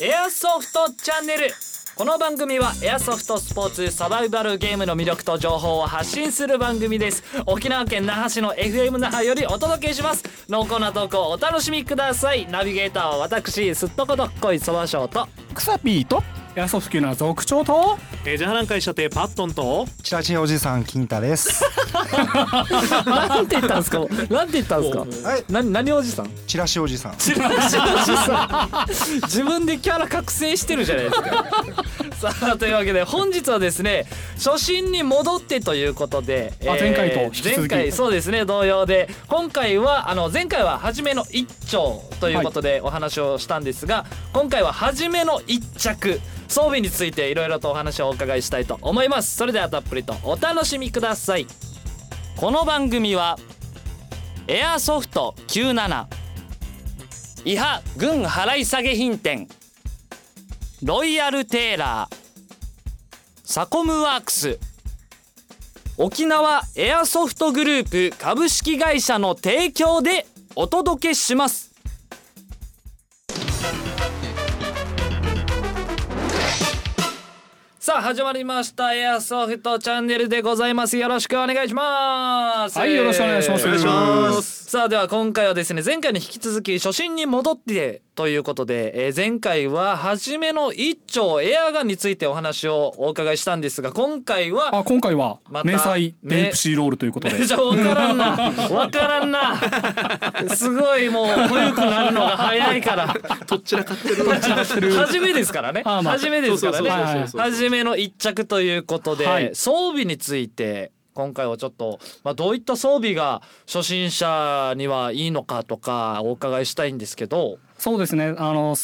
[0.00, 1.50] エアソフトチャンネル。
[1.94, 7.22] この番組はエアソフトスポーツサバイバルゲームの魅力と情報を発信する番組です。
[7.46, 10.24] 沖縄県那覇市の FM 那覇よりお届けします。
[10.48, 12.46] 濃厚な投稿をお楽しみください。
[12.46, 15.28] ナビゲーターは私すっとことっこいそばしょうと。
[15.54, 16.22] くさぴーと。
[16.56, 21.64] エアソフト級の族長とえー、ジャハラン会社亭パットンとチラチおじさん金太です。
[23.06, 23.98] なんて言ったんですか？
[24.28, 25.28] なんて言ったんですか？
[25.30, 26.30] はい、な何おじさん？
[26.48, 27.16] チラシおじさん。
[27.16, 28.88] チラシおじさん。
[29.22, 31.44] 自分でキャラ覚醒してるじゃないですか。
[32.32, 37.70] さあというわけで本日はですね初心に戻ってということで、あ前回と引き続き。
[37.70, 49.36] 前回そうですね同様で今回はあの前回は初めの一丁ということでお話をしたんですが、今回は初めの一着装備についていろいろとお話をお伺いしたいと思います。
[49.36, 51.46] それではたっぷりとお楽しみください。
[52.36, 53.38] この番組は
[54.48, 56.06] エアソフト97
[57.44, 59.46] 伊波軍払い下げ品店
[60.82, 62.16] ロイヤルテーラー
[63.44, 64.58] サコムワークス
[65.98, 71.69] 沖縄エアソフトグループ株式会社の提供でお届けします。
[77.82, 78.94] さあ始まりました。
[78.94, 80.98] エアソフトチャンネルでございます。
[80.98, 82.78] よろしくお願いします。
[82.78, 83.64] はいよろしくお願いします。
[83.64, 84.64] お願いします。
[84.70, 97.38] さあでは今回はですね前回に引き続き初心に戻ってということで、えー前回は初めの一丁エアガンについてお話をお伺いしたんですが今回はあ今回はまた明細デンプシーロールということで。
[97.38, 98.36] めっちゃ分からんな。
[98.68, 99.58] 分からんな。
[100.54, 103.16] すごいもう古くなるのが早いから。
[103.46, 104.92] どちらかってる。
[104.92, 105.82] 初めですからね。
[105.82, 107.26] 初めですからね。
[107.34, 109.50] 初めの一着ということで、はい。
[109.54, 117.58] 装備について今回はちょっと、まあ、どういった装備が初心者にはいいのかとかお伺いしたいんですけど。
[117.78, 118.34] そうですね。
[118.36, 118.76] あの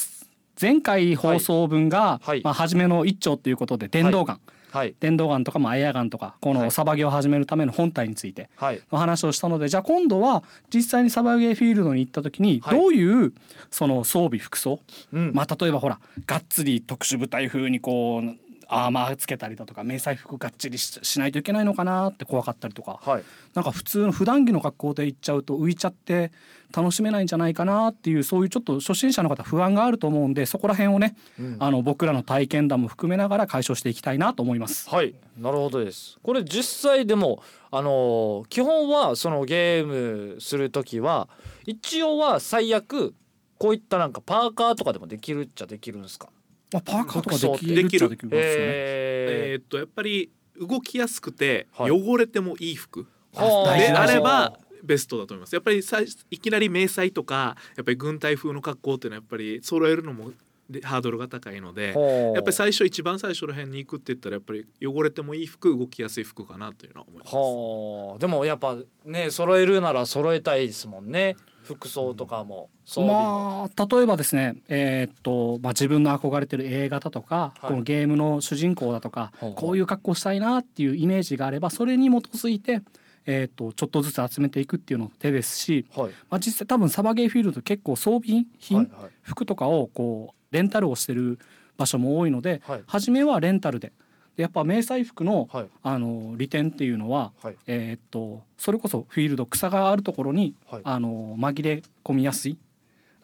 [0.60, 2.40] 前回放送分が、はい。
[2.42, 4.94] まあ、初めの一丁ということで電動ガン、はい。
[5.00, 6.58] 電動ガンとかまあエアガンとかこはい。
[6.60, 8.80] のサバゲを始めるための本体についてはい。
[8.91, 10.42] の話をしたのでじゃあ今度は
[10.75, 12.78] 実際にサバゲーフィールドに行った時にはい。
[12.78, 13.34] どういう
[13.70, 14.80] その装備服装、
[15.12, 15.32] うん。
[15.34, 22.99] まあ例えばほらがっつり特殊部隊風にこうアーマーつけたりだとか迷彩服がっちりししないといけないのかなって怖かったりとか。
[23.03, 23.22] はい。
[23.54, 26.32] なんか普通の普段着の格好で行っちゃうと浮いちゃって
[26.76, 31.56] 楽しめないんじゃないかなっていうそういうちょっと初心者の方不安があると思うんでそこら辺をね、うん。
[31.60, 34.91] あの僕らの体験談も含めながら解消していきたいなと思います。
[34.91, 35.15] はい。
[35.38, 36.19] なるほどです。
[36.22, 39.87] これ実際でもあのー基本はそのゲー
[40.34, 41.28] ムする時は
[41.66, 43.15] 一応は最悪
[43.59, 46.26] こういったなんかパーカーとかでもできるっちゃできるんですか？
[46.26, 46.32] ま
[46.75, 48.16] あ、パーカーとかできるできるね。
[48.32, 51.91] ええーっとやっぱり動きやすくてはい。
[51.91, 53.06] 汚れてもいい服。
[53.34, 55.55] はあであればベストだと思います。
[55.55, 60.32] やっぱりさいいきなり迷彩とかやっぱり軍隊風の格好っていうのはやっぱり揃えるのも
[60.71, 67.34] でハードルが高いのでーやっぱり最初一番最初ら辺に行くって言ったらやっぱり汚れてもいい服動きやすい服かなというのは思います。
[67.34, 77.66] はあでもやっぱね揃えるなら揃えたいですもんね服装とかもまあ例えばですね、えーっとまあ、自分の憧れてる A 型とか、はい。
[77.69, 82.82] このゲームの主人公だとか、こういう格好したいなっていうイメージがあればそれに基づいて、
[83.26, 86.10] えーっとちょっとずつ集めていくっていうのも手ですし、はい。
[86.31, 89.10] まあ、実際多分サバゲーフィールド結構装備品、はいはい。
[89.22, 91.38] 服とかをこうレンタルをしてる
[91.76, 92.82] 場所も多いので、はい。
[92.87, 93.93] 初めはレンタルで
[94.36, 95.66] でやっぱ迷彩服の,、はい。
[95.82, 97.56] あの利点っていうのは、はい。
[97.66, 100.82] えーっとそれこそフィールド草があるところに、はい。
[100.84, 102.56] あの紛れ込みやすい。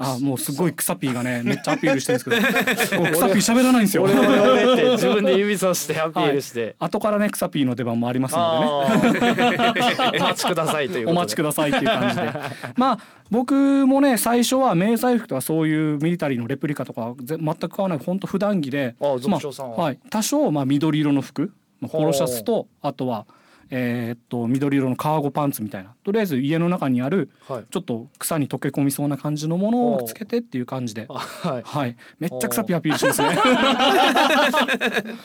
[0.02, 4.02] あもうすごい草ピーがねめっちゃアピールしてるんですけど 草ピー喋らないんですよ。
[4.02, 9.32] 俺をやめて自分で指さしてアピールして、後からね草ピーの出番もありますのでね。
[10.14, 12.32] お待ちくださいというお待ちくださいっていう感じで
[12.76, 12.98] まあ
[13.30, 23.26] 僕もね最初は迷彩服とかそういうミリタリーのレプリカとかぜ全く買わない本当普段着でまあはい、多少まあ緑色の服まあポロシャツとあとは
[23.74, 25.94] えーっと緑色のカーゴパンツみたいな。
[26.04, 27.64] とりあえず家の中にあるはい。
[27.70, 31.06] ちょっと草に溶け込みそうな感じのものをつけてっていう感じで。
[31.08, 31.62] あはい。
[31.64, 33.28] はい、めっちゃ草ピアピールしますね。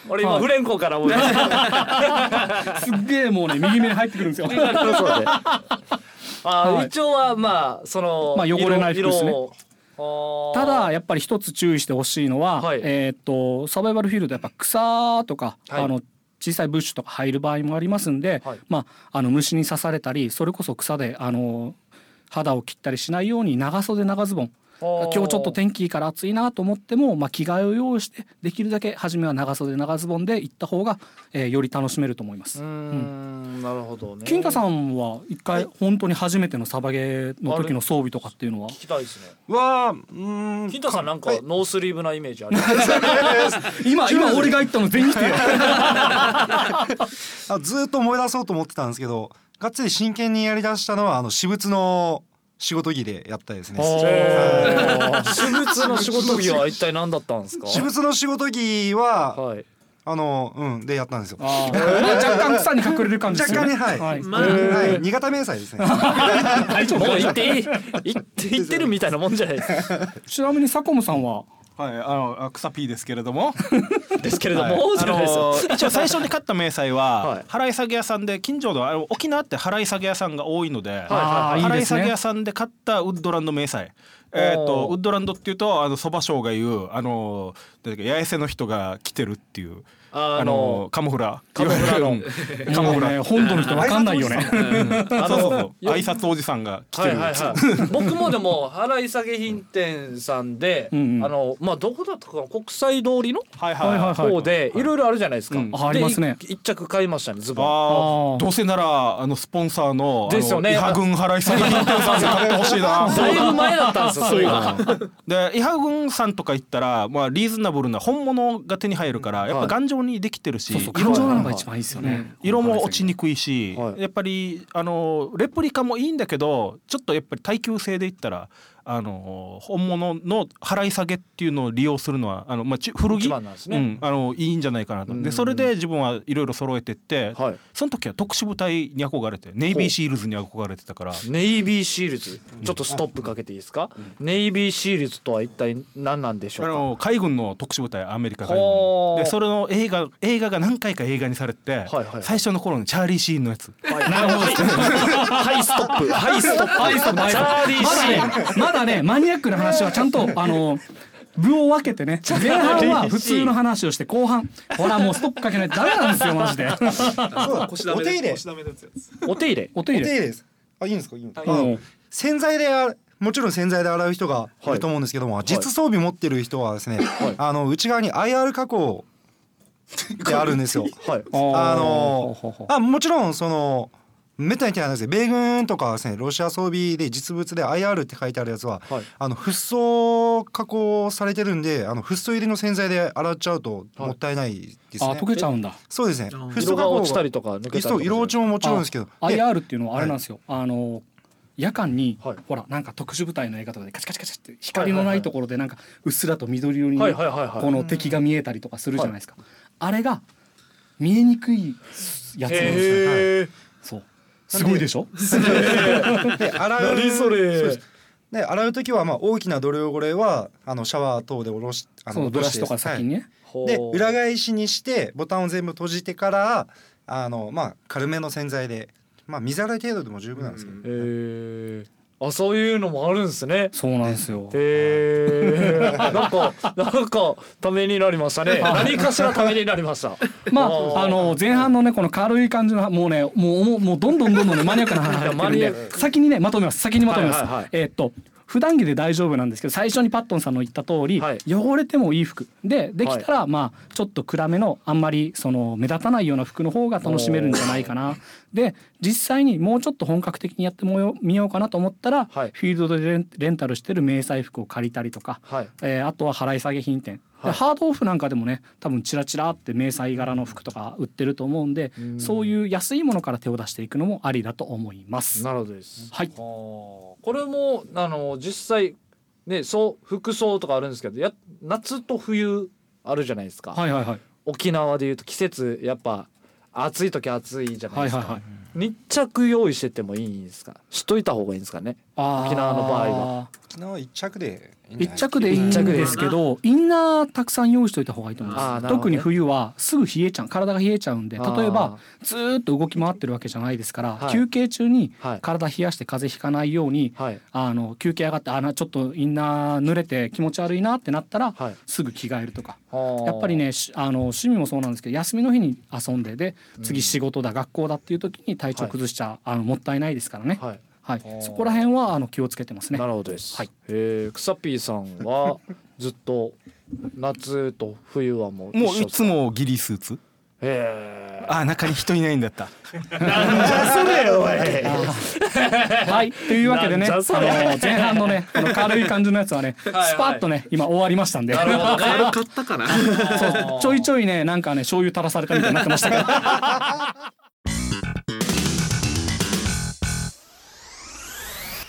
[0.08, 0.42] 俺今はい。
[0.42, 2.76] フレンコから思いました。
[2.86, 4.48] すっげえもうね右目に入ってくるんですよ。
[4.50, 6.88] あー、はい。
[6.88, 9.34] 一応はまあそのまあ汚れない服ですね。
[10.54, 12.82] ただやっぱり一つ注意してほしいのは、はい。
[12.84, 15.84] えーっとサバイバルフィールドやっぱ草とか、はい。
[15.84, 16.02] あの
[16.40, 18.60] 小さいブッシュとか入る場合もありますんで、はい。
[18.70, 21.76] まああの虫に刺されたりそれこそ草であの
[22.30, 31.00] 肌を切ったりしないように長袖長ズボン今日ちょっと天気いいから暑いなと思っても、まあ、着替えを用意してできるだけ初めは長袖長ズボンで行った方が、
[31.34, 32.62] えーより楽しめると思います。
[32.62, 32.68] うー。
[32.68, 33.62] ん。
[33.64, 34.24] なるほどね。
[34.26, 38.70] 金太さんは一回本当に初めてのサバゲーの時の装備とかっていうのは？
[38.70, 39.32] 聞きたいですね。
[39.48, 40.70] はうーん。
[40.70, 41.42] 金太さんなんかはい。
[41.42, 42.58] ノースリーブなイメージある
[43.90, 46.88] 今今俺が言ったの全否定 あ
[47.62, 52.24] ずーっと思い出そうと思ってたんですけどがっつり真剣にやりだしたのはあの私物の
[52.60, 53.80] 仕事着でやったですね。
[53.80, 57.68] 私物の仕事着は一体何だったんですか？
[57.68, 59.66] 私物の仕事着ははい。
[60.10, 61.38] あのうんでやったんですよ。
[61.42, 62.02] あー。
[62.02, 63.74] ま あ若干草に隠れる感じですよね。
[63.74, 64.24] 若干ねはい。
[64.24, 64.42] まあ。
[64.42, 65.00] はい。
[65.02, 65.80] 新潟明細ですね。
[65.86, 67.00] 大丈夫。
[67.06, 70.08] もう言っていい言って言ってるみたいなもんじゃないですか。
[70.26, 71.44] ちなみにサコムさんは？
[71.78, 73.54] はい、あのあ草 P ですけれども、
[74.22, 74.78] ですけれどはい。
[74.78, 75.54] も、じあゃないですよ。
[75.70, 77.44] の一応最初に買った明細は はい。
[77.48, 82.02] 払い下げ屋さんで近所のあの沖縄って払い下げ屋さんが多いので、あーいいですね払い。
[82.02, 83.90] 下げ屋さんで買ったウッドランド明細。
[84.34, 87.54] えー、とウッドランドっていうとあのそば匠が言うあの
[87.84, 92.12] なんだっけ八重瀬の人が来てるっていうあのあのカモフラカモフラの。
[92.12, 92.24] うん。
[92.74, 94.38] カモフラ本土の人わかんないよね。
[94.38, 95.86] あそうそうそう。
[95.86, 97.18] の挨拶おじさんが来てる。
[97.20, 104.14] はいはいはい、 僕もでも払い下げ品店さんで、あのまあどこだったかな国際通りのはいはいはいはい。
[104.16, 105.72] 方でいろいろあるじゃないですか、うん。
[105.74, 106.38] あありますね。
[106.42, 107.66] 一着買いましたねズボン。
[107.66, 108.36] ああー。
[108.36, 110.74] あどうせならあのスポンサーのあのですよね。
[110.74, 113.10] 伊波軍払い下げ品店さんで買ってほしいな。
[113.16, 114.78] だいぶ前だったんですよそれが
[115.28, 120.94] で伊波軍さんとか行ったら、まあ、リーズナブルな本物が手に入るからやっぱ頑丈にできてるし、そうそう。
[121.00, 122.36] 色が一番いいですよね。
[122.42, 124.02] 色も落ちにくいし、はい。
[124.02, 128.50] やっぱりあのレプリカもいいんだけどちょっとやっぱり耐久性で言ったら
[128.90, 133.28] あの本物の払い下げっていうのを利用するのはあの、まあ、ち古着？
[133.28, 133.38] ね。
[133.68, 135.12] うん、あのいいんじゃないかなと。
[135.12, 135.24] うん。
[135.24, 137.58] でそれで自分はいろいろ揃えてって、はい。
[137.74, 141.14] その時は特殊部隊に憧れてネイビーシールズに憧れてたから。
[141.30, 143.90] ネイビーシールズちょっとストップかけていいですか、
[144.20, 146.72] ネイビーシールズとは一体何なんでしょうか？
[146.72, 153.72] あの海軍の特殊部隊アメリカ海軍でそれの映画映画が何回か映画にされて、はいはい最初の頃のチャーリー・シーンのやつ。
[153.84, 156.08] はい、なるほどはい ストップ。
[156.12, 156.82] はいストップ。
[156.82, 157.32] はいストップ。
[157.32, 158.60] チャーリーシーン。
[158.60, 160.78] まだだねマニアックな話はちゃんと あの
[161.38, 166.68] 部を分けてね前半は普通の話をして後半ほらもうストップかけないとダメなんですよマジで。
[167.94, 168.34] お手入れ。
[168.34, 169.20] お手入れ。
[169.28, 169.70] お手入れ。
[169.76, 170.46] お手入れです。
[170.80, 171.16] あいいんですか？
[171.16, 177.00] いいんですか、洗剤であもちろん洗剤で洗う人がいると思うんですけども、実装備持ってる人はですね、
[177.38, 179.06] あの内側に IR 加工
[180.14, 180.86] ってあるんですよ。
[181.08, 181.24] はい。
[181.34, 182.38] あの
[182.70, 183.90] あもちろんその
[184.38, 195.12] めったに手なんですよ米軍とかはですねロシア装備で実物で IR って書いてあるやつは、はいあのフッ素加工されてるんであのフッ素入りの洗剤で洗っちゃうともったいないですね。
[195.12, 195.74] あ溶けちゃうんだ。
[195.90, 196.30] そうですね。
[196.30, 199.08] フッ素加工色が落ちたりとか抜けたり色落ちももちろんですけど。
[199.22, 200.40] IR っていうのはあれなんですよ。
[200.48, 201.02] あの
[201.58, 209.36] 夜間に、はいほらなんか特殊部隊の映画とかでカチカチカチって光のないところでなんかうっすらと緑色にはいはいはいはいこの敵が見えたりとかするじゃないですか。
[209.80, 210.22] あれが
[211.00, 211.76] 見えにくい
[212.38, 213.12] やつなんですよ。
[213.12, 213.67] へえそう。
[214.48, 215.08] すごいでしょ？
[216.38, 217.40] で洗う何それ？
[217.40, 217.80] うです。
[218.32, 223.30] で洗う時はまあ大きな泥汚れはあのシャワー等で下ろしあそうブラシとか先にね。
[223.54, 223.66] はい。
[223.68, 226.68] で裏返しにしてボタンを全部閉じてから
[227.06, 228.90] あのまあ軽めの洗剤で
[229.28, 231.86] まあ水洗い程度でも十分なんですけど、へえ
[232.20, 233.70] あそういうのもあるんですね。
[233.72, 234.50] そうなんですよ。
[234.54, 238.60] へえ なんかなんかためになりましたね。
[238.62, 240.18] 何かしらためになりました。
[240.52, 241.00] まあー。
[241.00, 246.80] あの前半のねこの軽い感じのもうねもうもうどんどんどんどんねマニアックな話が入ってるんで先にねまとめます。
[246.80, 247.68] 先にまとめます。
[247.72, 248.12] えーっと
[248.48, 251.38] 普段着で大丈夫なんですけど最初にパットンさんの言った通り、はい。
[251.48, 252.48] 汚れてもいい服。
[252.64, 258.16] でできたら、まあちょっと暗めのあんまりその目立たないような服の方が楽しめるんじゃないかな。
[258.54, 260.86] で実際にもうちょっと本格的にやって
[261.22, 262.52] みようかなと思ったら、はい。
[262.54, 265.70] フィールドでレンタルしてる迷彩服を借りたりとか、はい。
[265.84, 267.54] えーあとは払い下げ品店、ではい。
[267.54, 272.20] ハードオフなんかでもね多分チラチラって迷彩柄の服とか売ってると思うんでうん。
[272.20, 275.44] そういう安いものから手を出していくのもありだと思います。
[275.44, 276.10] なるほどです。
[276.14, 276.32] はい。
[276.34, 276.40] あ。
[276.40, 278.96] ーこれもあの実際
[279.46, 282.70] ねそう服装とかあるんですけどや夏と冬
[283.04, 284.20] あるじゃないですか、はいはいはい。
[284.46, 286.30] 沖縄でいうと季節やっぱ
[286.72, 288.44] 暑い時暑いじゃないですか、はいはいはい。
[288.80, 290.80] 日着用意しててもいいんですか？
[290.90, 291.98] しといた方がいいんですかね？
[292.18, 293.48] 沖縄の場合は。
[293.70, 298.90] 昨日一着で一着でいいんですけどインナーたくさん用意しといた方がいいと思います、ね。
[298.90, 304.32] 特に冬はすぐ冷えちゃう体が冷えちゃうんで例えばあずーっと動き回ってるわけじゃないですから、はい。
[304.32, 305.40] 休憩中にはい。
[305.42, 307.42] 体冷やして風邪ひかないように、はい。
[307.52, 311.76] あの休憩上がってあなちょっとインナー濡れて気持ち悪いなってなったら、はい。
[311.86, 312.78] すぐ着替えるとか。
[313.26, 320.60] やっぱりねしあの趣味もそうなんですけど休みの日に遊んでで次仕事だ、学校だっていう時に体調崩しちゃ、あのもったいないですからね。
[321.08, 321.22] はい。
[321.22, 323.00] はい、そこら辺はあの気をつけてますね。
[323.00, 323.56] なるほどです。
[323.56, 323.70] はい。
[323.88, 325.58] えー、クサピーさんは
[325.98, 326.52] ずっと
[327.16, 330.20] 夏と冬はもうもういつもギリスーツ？
[330.60, 332.68] へあ中に人いないんだった。
[332.92, 332.98] え。
[332.98, 334.58] なんじゃそれおい。
[336.12, 336.32] はい。
[336.32, 340.16] というわけでねあの前半のねこの軽い感じのやつはねスいはい。
[340.18, 341.54] パッとね今終わりましたんで。
[341.54, 342.04] なるほどね。
[342.04, 342.88] 軽かったかな
[343.38, 343.80] そう。
[343.82, 346.24] ちょいちょいねなんかね醤油垂らされたみたいになってましたけど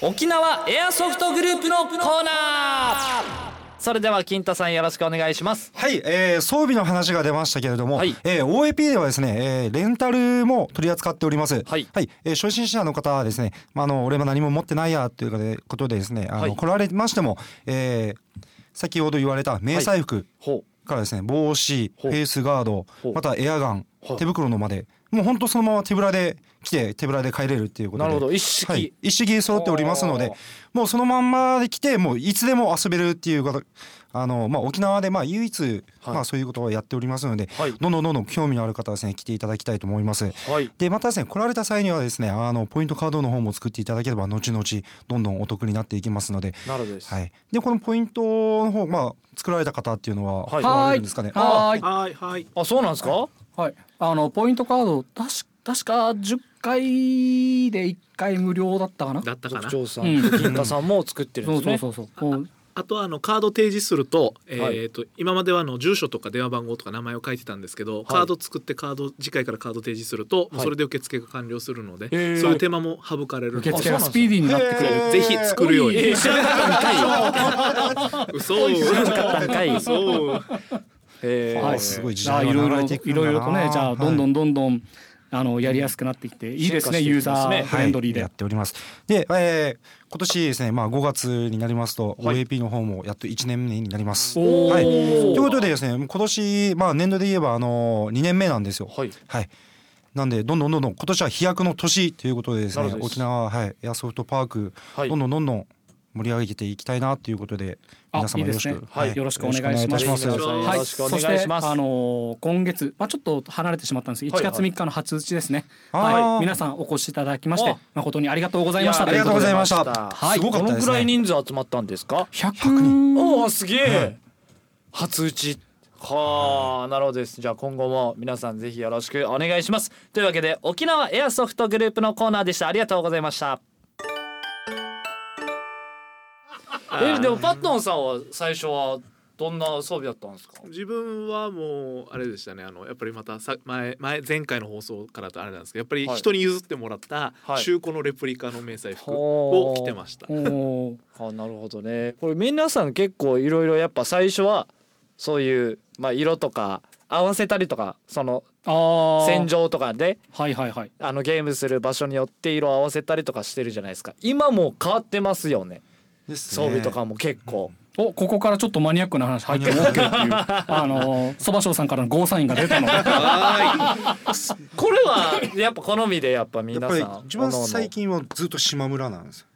[0.00, 3.48] 沖縄エアソフトグループのコーナー。
[3.80, 5.72] それでは金太さんよろしくお願いします。
[5.74, 8.14] はい、えー、装備の話が出ましたけれども、はい。
[8.22, 11.64] えー OAP ではですね、えーレンタルも取り扱っております。
[11.66, 11.88] はい。
[12.24, 16.54] えー初心者の方はですね、まあ、あの俺も何も持ってないやというかでことでですね、あの、はい。
[16.54, 17.36] 来られましても、
[17.66, 28.08] えー先ほど言われた迷彩服ほからですね、帽子、フェイスガードまたエアガンはい、手袋のまで、もう本当そのまま手ぶらで来て手ぶらで帰れるっていうことで。
[28.08, 30.32] なるほど一式はい、一式揃っておりますので
[30.72, 33.62] もうそのまんまで来てもういつでも遊べるっていうこと
[34.12, 40.24] あの、まあ、沖縄でまあ唯一、はいまあ、そういうことをやっておりますので、はいどんどんどんどん興味のある方はですね来ていただきたいと思います。
[40.24, 40.32] う。
[40.50, 40.70] はい。
[40.78, 44.64] でまたですね来られた際にはですねあのポイントカードの方も作っていただければ後々
[45.08, 47.12] どんどんお得になっていきますので、なるほどです。
[47.12, 48.22] はい、でこのポイント
[48.64, 51.30] の方、まあ、作られた方っていうのは、はいおられるんですかね？
[51.34, 53.28] はーいはいはいあそうなんですか？
[53.56, 59.20] はいあのポイントカード確確か10回で1回無料だったかな？
[59.20, 59.70] だったかな？
[59.70, 61.78] さうん金太さんも作ってるんですね。
[61.78, 62.48] そうそうそうそう。
[62.74, 64.74] あとはあのカード提示すると,、えはい。
[64.86, 73.70] ー、と今まではあの住所とか電話番号とか名前を書いてたんですけど、カード作ってカード次回からカード提示すると、それで受付が完了するので、そういう手間も省かれるので。
[73.70, 78.36] 受付がスピーディーになってくれるぜひ作るように、えー知らなかったんかい。
[78.36, 78.54] 嘘。
[78.54, 79.76] 知らなかったんかい。
[79.76, 80.42] 嘘。
[81.22, 81.60] えー。
[81.60, 83.22] はいすごい時代が流あいろいろれていくんだな。
[83.22, 84.82] いろいろとねじゃあはいどんどんどんどん
[85.30, 88.74] あのやりやすくなってきていいですねユーザーフレンドリーで、やっております。
[89.06, 94.38] で、えー今年ですね、まあ5月になりますと、はい OAP の方もやっと1年目になります。
[94.38, 94.84] はい。
[94.84, 98.88] ということでですね、今年まあ年度で言えばあの2年目なんですよ。
[98.96, 99.10] はい。
[99.26, 99.50] はい。
[100.14, 105.66] なんでどんどんどんどん今年は飛躍の年ということでですね沖縄はいエアソフトパーク、はいどんどんどんどん
[106.18, 107.78] 盛り上げていきたいなということで
[108.10, 108.80] あ皆様よろしく。
[108.80, 108.86] ね。
[108.90, 109.16] はい。
[109.16, 110.04] よろしくお願いします。
[110.26, 114.24] よろしくお願いそしてあのー今月まあちょっと離れてしまったんです。
[114.24, 114.52] 1はいはい。
[114.52, 115.64] 月3日の初打ちですね。
[115.92, 116.40] はい。
[116.40, 119.04] 皆さんお越しいただきましてあ誠にありがとうございました。
[119.04, 119.84] やありがとうございました。
[119.84, 120.80] はいすごかったですね。
[120.80, 124.16] どのくらい人数集まったんですか？100おおすげえ。
[124.92, 125.58] 初打ち。
[126.00, 127.40] はあなるほどです。
[127.40, 129.90] じゃあ今後も皆さんぜひよろしくお願いします。
[130.12, 132.68] というわけで沖縄エアソフトグループのコーナーでした。
[132.68, 133.60] ありがとうございました
[137.02, 138.98] えでもパットンさんは最初は
[139.36, 140.54] どんな装備だったんですか？
[140.66, 142.64] 自分はもうあれでしたね。
[142.64, 146.16] あのやっぱりまたさ前前前回の放送からとあれなんですけどやっぱりはい。
[146.16, 147.62] 人に譲ってもらったはい。
[147.62, 150.26] 中古のレプリカの迷彩服を着てました。
[150.28, 150.96] おー。
[151.28, 152.16] あなるほどね。
[152.20, 154.66] これ皆さん結構いろいろやっぱ最初は
[155.16, 158.44] そういう、まあ、色とか合わせたりとかその
[159.26, 160.90] 戦場とかではいはいはい。
[160.98, 164.14] あのゲームする場所によって色合わせたりとかしてるじゃないですか。
[164.20, 165.80] 今もう変わってますよね
[166.36, 170.08] 装備とかも結構、おここからちょっとマニアックな話入っても OK っていう。
[170.68, 172.92] あのそばしょうさんからのゴーサインが出たので。
[174.76, 179.46] これはやっぱ好みでやっぱ皆さん一番最近はずっと島村なんですよ。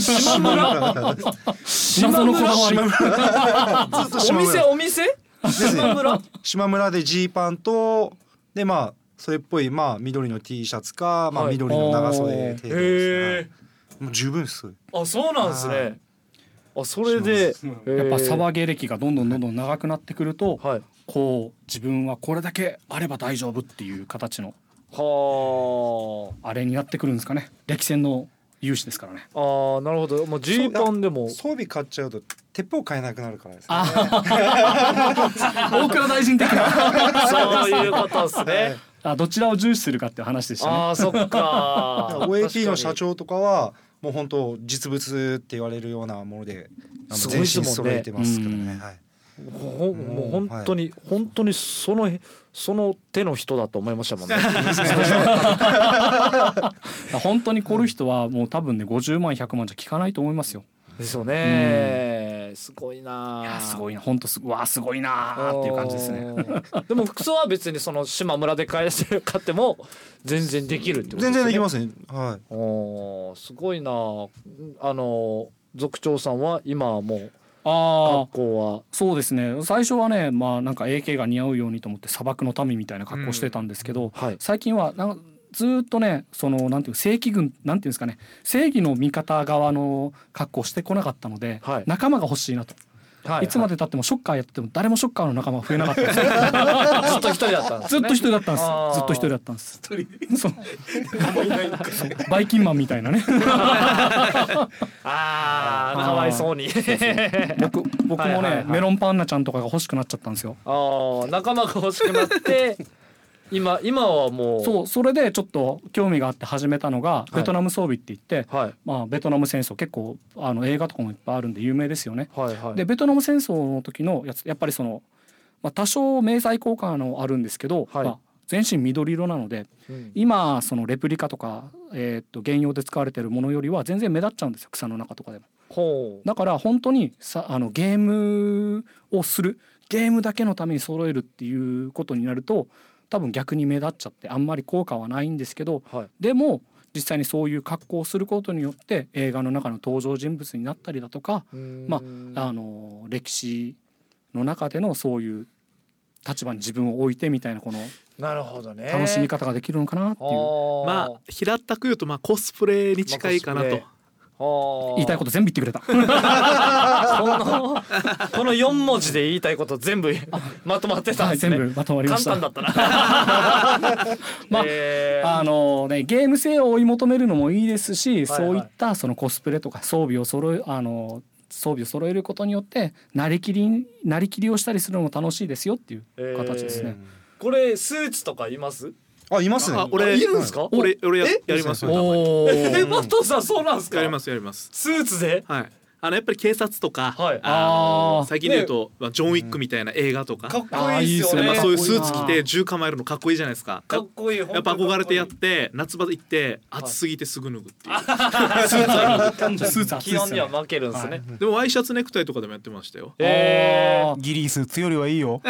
[0.00, 1.14] 島村？
[2.02, 2.78] 謎のこだわり。
[2.78, 4.60] お店？
[4.62, 5.16] お店？
[5.48, 6.20] 島村？
[6.42, 8.16] 島村でジーパンと
[8.52, 11.52] でまあそれっぽいまあ緑の T シャツか、まあはい。
[11.52, 13.50] 緑の長袖程度ですね、へえはい
[14.00, 14.72] もう十分です。
[14.92, 16.00] あそうなんですね。
[16.74, 17.54] あそれで
[17.86, 20.82] やっぱサばバ芸歴がどんどんどんどん長くなってくるとはい。
[21.06, 24.54] こう自分はこれだけあれば大丈夫っていう形の
[24.92, 26.54] はあ。
[26.54, 27.50] れになってくるんですかね。
[27.66, 28.28] 歴戦の
[28.62, 29.26] 勇士ですからね。
[29.34, 30.24] ああーなるほど。
[30.26, 31.28] もうジーパンでも。
[31.28, 33.76] 装備買っちゃうと鉄砲買えなくなるからですね。
[35.72, 37.28] 大倉大臣的な。
[37.28, 38.76] そういうことですね。
[39.02, 40.72] あどちらを重視するかっていう話でしたね。
[40.72, 41.18] ああそっか。
[41.20, 41.38] だか
[42.20, 46.70] ら OAP の社長とかはもう本当実物って言われるようなもので
[47.10, 48.80] 全身揃えてますからね、
[49.52, 52.10] ほもう本当に、本当にその
[52.52, 54.36] その手の人だと思いましたもんね。
[57.22, 60.64] 本当に凝る人はもう多分ね50万100万じゃ効かないと思いますよ。
[60.98, 62.09] ですよね
[62.56, 63.42] すごいな。
[63.42, 64.00] いやすごいな。
[64.00, 66.20] 本当すわあすごいなーっていう感じですね。
[66.32, 66.44] ね
[66.88, 69.78] でも服装は別にその島村で買え買っても
[70.24, 71.88] 全然できるってこと全然できすますね。
[72.08, 72.40] はい。
[72.50, 73.90] おーすごいな。
[74.80, 77.32] あの族長さんは今はもう
[77.64, 78.82] ああ格好は。
[78.92, 79.62] そうですね。
[79.62, 84.36] 最初はねまあなんか AK が似合うようにと思って砂漠の民みたいな格好してたんですけど、はい。
[84.38, 91.84] 最近はなんかずーっとねそのなんていう正規軍なんていうんですかね正義の味方側の格好をしてこなかったので、はい。
[91.86, 92.74] 仲間が欲しいなと、、
[93.24, 93.48] はい。
[93.48, 96.02] つまでたってもショッカーやってても誰もショッカーの仲間が増えなかった
[97.10, 98.00] ずっと一人だったんですね。
[98.00, 98.64] ずっと一人だったんです。
[98.94, 99.80] ずっと一人だったんです。
[100.36, 100.54] そう。
[102.30, 103.24] バイキンマンみたいなね。
[105.04, 106.68] ああかわいそうに。
[107.58, 108.64] 僕僕もね、はいはいはい。
[108.66, 110.56] メロンパンナちゃんとかが欲しくなっちゃったんですよ。
[110.64, 112.76] ああ仲間が欲しくなって
[113.50, 114.64] 今今はもう。
[114.64, 118.74] そうそれでちょっと興味があって始めたのがベトナム装備って言って、はい。
[118.84, 122.28] まあ、ベトナム戦争結構あの映画とかもいっぱいあるんで有名ですよね。
[122.34, 122.74] はいはい。
[122.74, 125.02] でベトナム戦争の時のやつやっぱりその、
[125.62, 128.04] まあ、多少迷彩効果のあるんですけど、はい。
[128.04, 130.12] まあ、全身緑色なのでうん。
[130.14, 135.44] 今そのレプリカとか、えーっと原用で使われてるものよりは全然目立っちゃうんですよ草の中とかでも。
[135.70, 136.26] ほう。
[136.26, 142.68] だから本当にさあのゲームをするゲームだけのために揃えるっていうことになると
[143.10, 146.08] 多分逆に目立っちゃってあんまり効果はないんですけどはい。
[146.20, 146.62] でも
[146.94, 151.44] 実際にそういう格好をすることによって映画の中の登場人物になったりだとか、
[151.86, 152.02] ま
[152.34, 153.76] あ、あの歴史
[154.34, 155.46] の中でのそういう
[156.26, 157.78] 立場に自分を置いてみたいなこの
[158.18, 158.90] なるほどね。
[158.92, 160.30] 楽しみ方ができるのかなっていう。
[160.86, 163.78] まあ平たく言うとまあコスプレに近いかなと、あ
[164.96, 165.80] 言いたいこと全部言ってくれた。
[165.84, 167.82] この
[168.32, 170.14] この四文字で言いたいこと全部
[170.64, 172.30] まとまってたんはい、ですね、全部まとまりました。
[172.30, 174.16] 簡単だったな。
[174.48, 175.38] まあえー。
[175.38, 186.04] あのね、ゲーム性を追い求めるのもいいですし、はいそういったそのコスプレとか装備を揃えあの装備を揃えることによってなりきりなりきりをしたりするのも楽しいですよっていう
[186.36, 186.96] 形ですね。
[187.38, 188.92] これスーツとかいます？
[189.32, 189.78] あいますね。
[189.78, 190.68] あ俺いるんですか？
[190.72, 191.42] 俺俺やえ？
[191.46, 191.90] やりますよ。
[191.92, 192.86] えー。
[192.88, 193.96] マットさんそうなんですか？
[193.98, 194.68] やりますやります。
[194.72, 195.44] スーツで？
[195.46, 195.70] はい
[196.02, 197.40] あのやっぱり警察とか、はい。
[197.42, 198.26] あのあー。
[198.26, 201.48] 最近で言うと、まあジョン・ウィックみたいな映画とか、かっこいいっすよね。
[201.48, 203.82] まあ、そういうスーツ着て銃構えるのかっこいいじゃないですか。
[203.86, 207.94] かっこいいやっぱ憧れてやって夏場行って暑すぎてすぐ脱ぐっていう、
[208.68, 209.58] スーツある。
[209.70, 210.40] スーツ暑い気っすよね。
[210.40, 213.14] 温には負けるんですね、でもワイシャツネクタイとかでもやってましたよ。
[213.18, 214.20] えー。
[214.20, 215.42] ギリスーツよりはいいよ。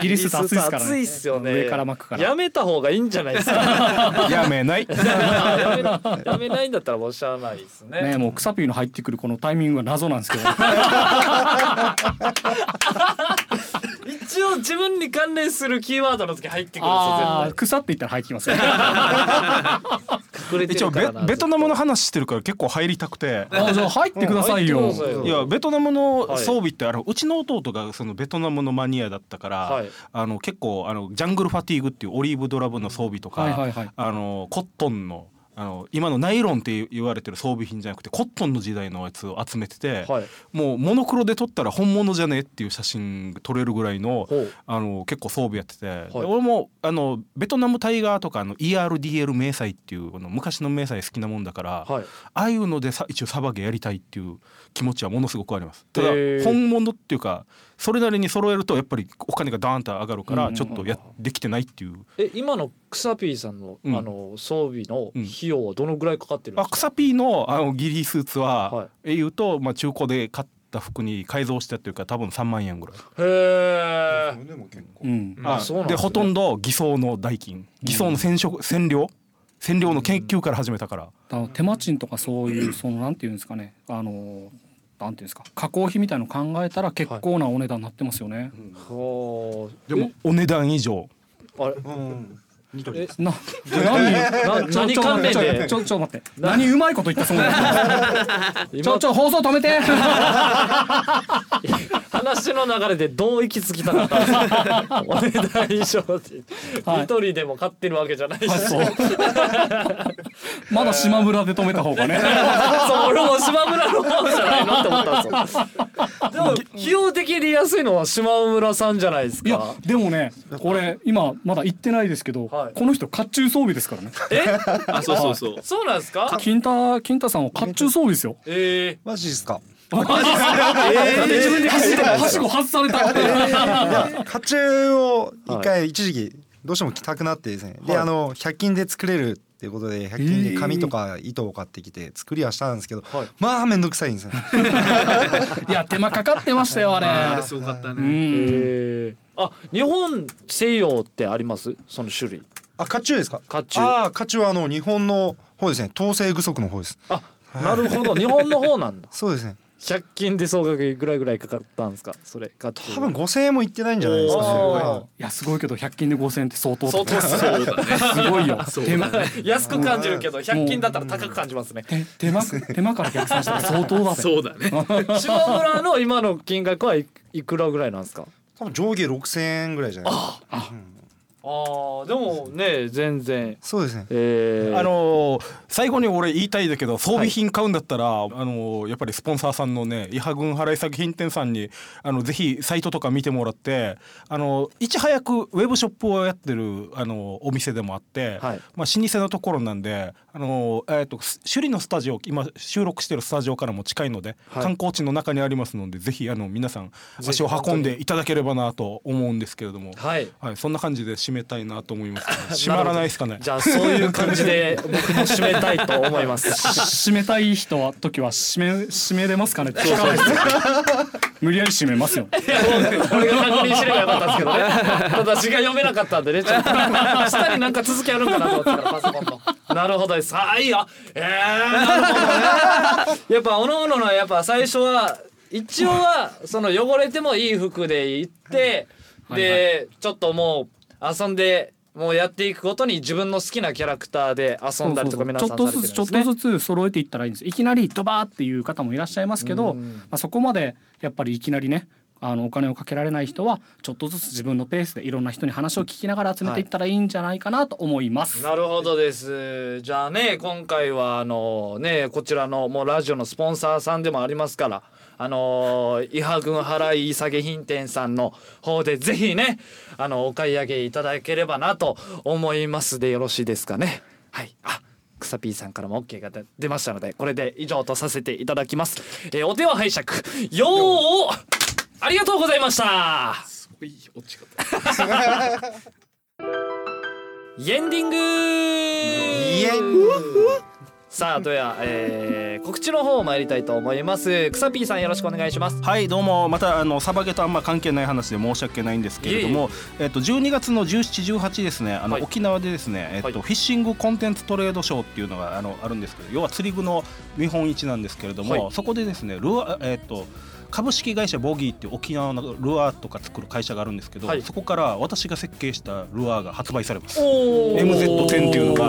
[0.00, 0.84] ギリスーツ暑いですからね。
[0.86, 1.52] 暑いっすよね。
[1.52, 2.22] 上から巻くから。
[2.22, 4.28] やめた方がいいんじゃないですか？
[4.30, 4.86] やめない。
[4.90, 8.02] やめなやめないんだったらもうしゃあないですね。
[8.02, 10.44] ねもう草ピーの入ってくるこのタイミングが謎なんですけど。
[14.06, 18.56] 一応自分に関連するキーワードの時入ってくるんああですよ草って言ったら入ってきますよ。
[18.56, 18.74] 絶対
[20.52, 23.46] 隠れて一応ベるからなベトナムの話してるから結構入りたくて。
[23.50, 24.80] あじゃあ入ってくださいよ。
[24.80, 25.24] 入ってくださいよ。
[25.24, 26.44] いやベトナムのはい。
[26.44, 29.90] 装備ってあのうちの弟がそのベトナムのマニアだったから、はい。
[30.12, 33.90] あの結構あのジャングルファティーグっていうオリーブドラブの装備とか、はいはいはい。
[33.94, 40.24] あのコットンのあの今のナイロンって言われてる装備品じゃなくてコットンの時代のやつを集めてて、はい。
[40.52, 44.28] もうモノクロで撮ったら本物じゃねっていう写真撮れるぐらいの
[44.66, 52.04] あの結構装備やってて、俺もあのベトナムタイガーとかあの ERDL 迷彩っていうあの昔の迷彩好きなもんだから、はい。
[52.34, 54.38] ああいうのでさ一応サバゲやりたいっていう
[54.74, 55.86] 気持ちはものすごくあります。
[55.92, 56.08] ただ
[56.42, 57.46] 本物っていうか
[57.78, 60.54] それなりに揃えるとやっぱりお金がダーンと上がるからうん。
[60.54, 61.94] ちょっとやできてないっていう。
[62.18, 63.96] え今のクサピーさんの、うん。
[63.96, 75.04] あの装備の費用はどのぐらいかかってるんですか、あクサピーのあのギリースーツははえ言うと、まあ、中古で買った服に改造したっていうか多分3万円ぐらい、へえでも結構。
[75.04, 75.36] うん。
[75.38, 76.02] まあでそうなんですね。
[76.02, 77.68] ほとんど偽装の代金。
[77.82, 79.08] 偽装の染色染料
[79.66, 83.72] 染料の研究から始めたから、あの手間賃とかそういう そのなんていうんですかね。
[83.88, 84.50] あの
[85.00, 85.42] なんていうんですか。
[85.54, 88.52] 加工費みたいの考えたら結構なお値段になってますよね。
[88.88, 91.08] ほでもお値段以上。
[91.58, 91.76] うあれ？
[91.82, 92.38] うん
[92.74, 93.36] ニトリえですなな
[94.66, 99.78] 何ちょ何関連ちょでちょちょ待って何うまいこと言ったそうなのちょちょ放送止めて
[102.10, 106.42] 話の流れでどう行き着きたかったんですかお値段以上って
[106.84, 108.48] はい一人でも買ってるわけじゃないし、
[110.70, 112.18] まだ島村で止めた方がね
[112.88, 115.64] そう俺も島村の方じゃないのって思ったんですよ
[116.30, 124.10] でも費用的に安いのは島村さんじゃないですいやかでもねこれ今まだ言ってないですけど、はいこの人甲冑装備ですからね。
[124.30, 124.58] え？
[124.88, 125.56] あそうそうそう。
[125.64, 126.36] そうなんですか？
[126.40, 128.36] 金太金太さんは甲冑装備ですよ。
[128.46, 129.60] えマジですか？
[129.92, 133.10] なんで自分ではしごはしご外された。
[133.10, 143.28] って甲冑を一回一時期どうしても着たくなってですね、であの100均で作れるっていうことで100均で紙とか糸を買ってきて作りはしたんですけど、はい。
[143.38, 144.30] まあ面倒くさいんですよ。
[145.68, 147.06] いや手間かかってましたよあれ。
[147.06, 148.06] あれすごかったね、うん。
[148.12, 151.74] えあ日本西洋ってあります？
[151.88, 152.42] その種類。
[152.76, 153.40] あ甲冑ですか？
[153.48, 153.80] 甲冑。
[153.80, 155.90] ああ甲冑はあの日本の方ですね。
[155.98, 156.98] 統制具足の方です。
[157.08, 157.22] あ
[157.62, 158.14] なるほど。
[158.14, 159.08] 日本の方なんだ。
[159.12, 162.14] そうですね100均で総額いくらぐらいかかったんですか？
[162.24, 167.98] それ多多分5000円もいってないんじゃないですかいやすごいけど100均で5000円って相当相当すごい そうだね。
[168.14, 168.58] すごいよ
[169.44, 171.82] 安く感じるけど100均だったら高く感じますね。
[171.86, 174.22] 手手間手間から逆算したら相当だぜ。
[174.22, 174.70] そうだね。
[175.20, 178.24] 島村の今の金額はいいくらぐらいなんですか？
[178.58, 180.72] 多分上下6000円ぐらいじゃないですか
[181.46, 183.58] あーでもね全然。
[183.60, 184.06] そうですね。
[184.08, 191.68] えー、あのー最後に俺言いたいんだけど装備品買うんだったら、あのーやっぱりスポンサーさんのね伊波郡払い下げ品店さんに
[192.02, 198.60] あのぜひサイトとか見てもらってあのいち早くウェブショップをやってるあのお店でもあって、はい。
[198.76, 204.62] まあ、老舗のところなんであのー、えー、とす首里のスタジオ今収録してるスタジオからも近いので、はい。
[204.62, 209.92] 観光地の中にありますのでぜひあの皆さん足を運んでいただければなと思うんですけれども。
[209.96, 210.28] はい。
[210.40, 212.34] はい、そんな感じで締めたいなと思います、ね。
[212.54, 213.38] 締まらないですかね。
[213.40, 216.48] じゃあそういう感じで僕も締めたいと思います。
[217.10, 219.72] 締めたい人は時は締め締めれますかね。
[219.74, 220.16] そうそう
[221.40, 222.28] 無理やり締めますよ。
[222.30, 224.60] 俺が確認すればよかったんですけどね。
[225.10, 226.44] ただ字が読めなかったんでね。
[226.44, 226.70] ちょっと。
[226.70, 229.74] 下になんか続きあるんかなと思ってたらパソコンの。
[229.74, 230.34] なるほどです。
[230.34, 230.86] はいよ。
[231.14, 233.20] えー、なるほどね。
[233.28, 235.18] やっぱおのおののやっぱ最初は
[235.50, 238.88] 一応はその汚れてもいい服で行って
[239.30, 251.86] でちょっともう遊んでもうやっていくことに自分の好きなキャラクターで遊んだりとか皆ちょさんされっとずつちょっとずつ揃えていったらいいんですいきなりドバーっていう方もいらっしゃいますけど、まあ、そこまでやっぱりいきなりね
[252.20, 258.42] あのお金をかけられない人はちょっとずつ自分のペースでいろんな人に話を聞きながら集めていったらいいんじゃないかなと思います。
[258.42, 259.82] なるほどです。
[259.82, 264.82] じゃあね今回はあのねこちらのもうラジオのスポンサーさんでもありますから。
[265.18, 269.58] あの伊波郡払い下げ品店さんの方でぜひね
[269.96, 274.02] あのお買い上げいただければなと思いますでよろしいですかね。
[274.30, 274.54] はい。
[274.62, 274.80] あ
[275.20, 280.06] 草 P さんからも OK が出出ましたのでこれで以上とさせていただきます、えーお手は拝借。
[280.56, 281.38] よー
[282.00, 283.34] ありがとうございました。
[283.46, 284.46] すごい落ち方。
[287.56, 289.70] エンディングエ
[291.14, 294.50] さあとや、えー告知の方参りたいと思います。
[294.50, 295.80] 草 P さんよろしくお願いします。
[295.80, 296.48] はいどうも。
[296.48, 302.22] またあのサバゲとあんま関係ない話で申し訳ないんですけれどもえっと12月の1718ですねあの、はい。
[302.22, 303.32] 沖縄でですねえっと、はい。
[303.34, 307.04] フィッシングコンテンツトレードショーっていうのがあのあるんですけど要は釣り具の
[307.36, 308.72] 見本市なんですけれども、はい。
[308.72, 310.26] そこでですねルアーえっと
[310.74, 314.42] 株式会社ボギーっていう沖縄のルアーとか作る会社があるんですけど、はい。
[314.42, 317.20] そこから私が設計したルアーが発売されます。
[317.22, 318.83] お MZ10 っていうのが